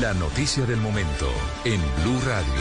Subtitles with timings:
[0.00, 1.30] La noticia del momento
[1.64, 2.52] en Blue Radio.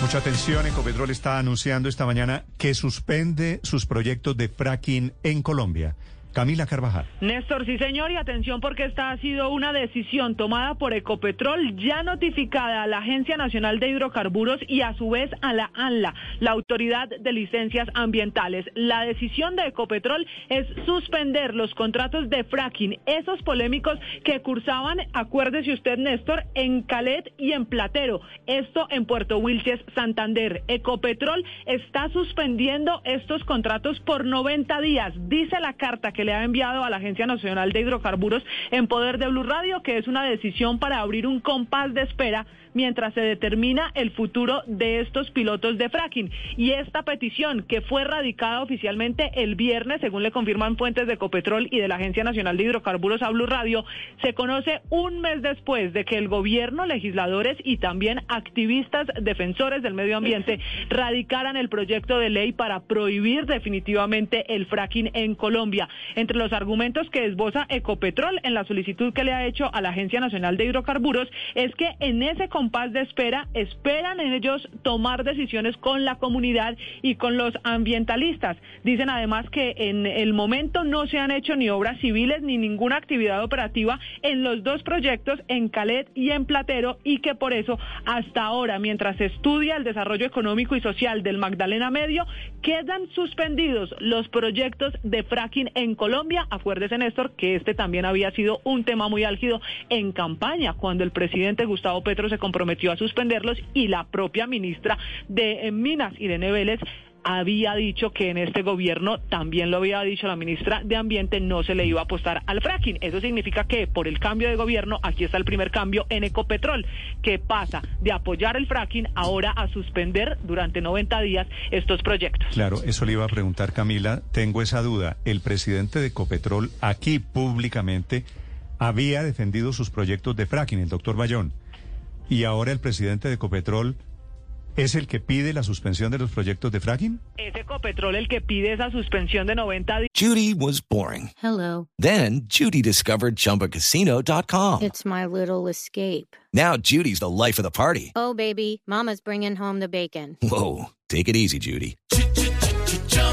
[0.00, 5.96] Mucha atención, Ecopetrol está anunciando esta mañana que suspende sus proyectos de fracking en Colombia.
[6.34, 7.06] Camila Carvajal.
[7.20, 12.02] Néstor, sí señor, y atención porque esta ha sido una decisión tomada por Ecopetrol, ya
[12.02, 16.50] notificada a la Agencia Nacional de Hidrocarburos y a su vez a la ANLA, la
[16.50, 18.66] Autoridad de Licencias Ambientales.
[18.74, 25.72] La decisión de Ecopetrol es suspender los contratos de fracking, esos polémicos que cursaban, acuérdese
[25.72, 30.64] usted Néstor, en Calet y en Platero, esto en Puerto Wilches, Santander.
[30.66, 36.84] Ecopetrol está suspendiendo estos contratos por 90 días, dice la carta que le ha enviado
[36.84, 40.78] a la Agencia Nacional de Hidrocarburos en poder de Blue Radio, que es una decisión
[40.78, 45.88] para abrir un compás de espera mientras se determina el futuro de estos pilotos de
[45.88, 46.30] fracking.
[46.56, 51.68] Y esta petición, que fue radicada oficialmente el viernes, según le confirman fuentes de Ecopetrol
[51.70, 53.84] y de la Agencia Nacional de Hidrocarburos a Blue Radio,
[54.22, 59.94] se conoce un mes después de que el gobierno, legisladores y también activistas defensores del
[59.94, 60.58] medio ambiente
[60.90, 65.88] radicaran el proyecto de ley para prohibir definitivamente el fracking en Colombia.
[66.16, 69.90] Entre los argumentos que esboza Ecopetrol en la solicitud que le ha hecho a la
[69.90, 75.76] Agencia Nacional de Hidrocarburos es que en ese compás de espera esperan ellos tomar decisiones
[75.76, 78.56] con la comunidad y con los ambientalistas.
[78.84, 82.96] Dicen además que en el momento no se han hecho ni obras civiles ni ninguna
[82.96, 87.78] actividad operativa en los dos proyectos, en Calet y en Platero, y que por eso
[88.04, 92.26] hasta ahora, mientras se estudia el desarrollo económico y social del Magdalena Medio,
[92.62, 96.46] quedan suspendidos los proyectos de fracking en Colombia.
[96.50, 101.12] Acuérdese, Néstor, que este también había sido un tema muy álgido en campaña, cuando el
[101.12, 104.98] presidente Gustavo Petro se comprometió a suspenderlos y la propia ministra
[105.28, 106.78] de Minas, Irene Vélez,
[107.24, 111.62] había dicho que en este gobierno, también lo había dicho la ministra de Ambiente, no
[111.62, 112.98] se le iba a apostar al fracking.
[113.00, 116.86] Eso significa que por el cambio de gobierno, aquí está el primer cambio en Ecopetrol,
[117.22, 122.48] que pasa de apoyar el fracking ahora a suspender durante 90 días estos proyectos.
[122.52, 124.22] Claro, eso le iba a preguntar Camila.
[124.32, 125.16] Tengo esa duda.
[125.24, 128.24] El presidente de Ecopetrol aquí públicamente
[128.78, 131.52] había defendido sus proyectos de fracking, el doctor Bayón.
[132.28, 133.96] Y ahora el presidente de Ecopetrol
[134.76, 137.20] ¿Es el que pide la suspensión de los proyectos de fracking?
[137.36, 140.08] Es Ecopetrol el que pide esa suspensión de 90 días.
[140.18, 141.30] Judy was boring.
[141.40, 141.86] Hello.
[141.96, 144.82] Then Judy discovered ChumbaCasino.com.
[144.82, 146.34] It's my little escape.
[146.52, 148.10] Now Judy's the life of the party.
[148.16, 150.38] Oh, baby, mama's bringing home the bacon.
[150.42, 151.96] Whoa, take it easy, Judy.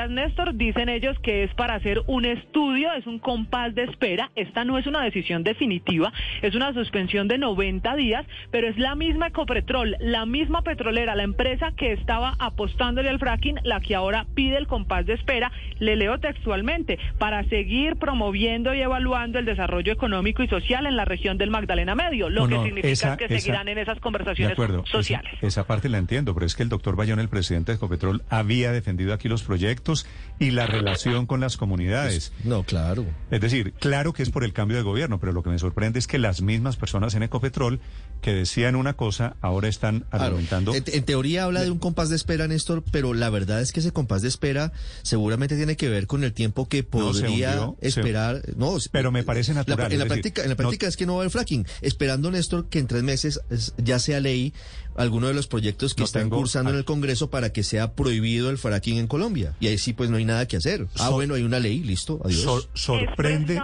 [0.00, 4.30] Néstor, dicen ellos que es para hacer un estudio, es un compás de espera.
[4.36, 6.12] Esta no es una decisión definitiva,
[6.42, 11.24] es una suspensión de 90 días, pero es la misma Ecopetrol, la misma petrolera, la
[11.24, 15.50] empresa que estaba apostándole al fracking, la que ahora pide el compás de espera,
[15.80, 21.04] le leo textualmente, para seguir promoviendo y evaluando el desarrollo económico y social en la
[21.04, 23.96] región del Magdalena Medio, lo No, que no, significa esa- que esa- seguirán en esas
[23.96, 24.86] De conversaciones acuerdo.
[24.86, 25.32] sociales.
[25.38, 28.22] Esa, esa parte la entiendo, pero es que el doctor Bayón, el presidente de Ecopetrol,
[28.30, 29.79] había defendido aquí los proyectos
[30.38, 32.32] y la relación con las comunidades.
[32.44, 33.04] No, claro.
[33.30, 35.98] Es decir, claro que es por el cambio de gobierno, pero lo que me sorprende
[35.98, 37.80] es que las mismas personas en Ecopetrol
[38.22, 40.24] que decían una cosa ahora están Claro.
[40.26, 40.74] argumentando.
[40.74, 43.80] En, en teoría habla de un compás de espera, Néstor, pero la verdad es que
[43.80, 47.88] ese compás de espera seguramente tiene que ver con el tiempo que No, podría se-
[47.88, 48.42] esperar.
[48.56, 50.86] no, Pero me parece la- natural, en la es decir, práctica, en la no- práctica
[50.86, 51.66] es que no va a haber fracking.
[51.82, 54.52] Esperando, Néstor, que en tres meses es- ya sea ley
[54.96, 57.94] alguno de los proyectos que No están tengo- cursando en el Congreso para que sea
[57.94, 59.54] prohibido el fracking en Colombia.
[59.60, 60.86] Y sí, pues no hay nada que hacer.
[60.96, 62.40] Ah, So- bueno, hay una ley, listo, adiós.
[62.42, 63.60] Sor- sorprende,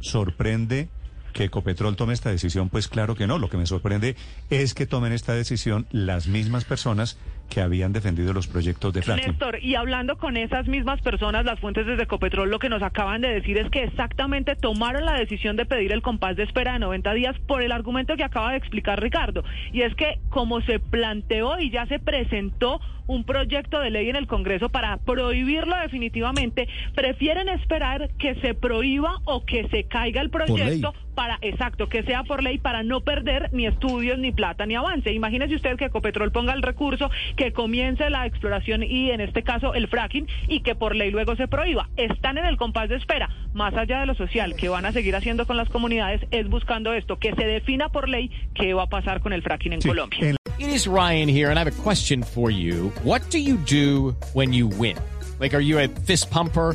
[0.00, 0.88] sorprende
[1.32, 3.38] que Ecopetrol tome esta decisión, pues claro que no.
[3.38, 4.16] Lo que me sorprende
[4.48, 7.18] es que tomen esta decisión las mismas personas
[7.48, 9.30] que habían defendido los proyectos de fracking.
[9.30, 13.20] Néstor, y hablando con esas mismas personas, las fuentes desde Ecopetrol lo que nos acaban
[13.20, 16.78] de decir es que exactamente tomaron la decisión de pedir el compás de espera de
[16.80, 19.44] 90 días por el argumento que acaba de explicar Ricardo.
[19.72, 24.16] Y es que como se planteó y ya se presentó un proyecto de ley en
[24.16, 30.30] el Congreso para prohibirlo definitivamente, prefieren esperar que se prohíba o que se caiga el
[30.30, 34.74] proyecto para, exacto, que sea por ley para no perder ni estudios, ni plata, ni
[34.74, 35.12] avance.
[35.12, 39.74] Imagínese usted que Ecopetrol ponga el recurso, que comience la exploración y en este caso
[39.74, 41.88] el fracking y que por ley luego se prohíba.
[41.96, 45.14] Están en el compás de espera, más allá de lo social, que van a seguir
[45.16, 48.88] haciendo con las comunidades, es buscando esto, que se defina por ley qué va a
[48.88, 50.18] pasar con el fracking en Sí, Colombia.
[50.30, 52.90] en- It is Ryan here, and I have a question for you.
[53.04, 54.96] What do you do when you win?
[55.38, 56.74] Like, are you a fist pumper?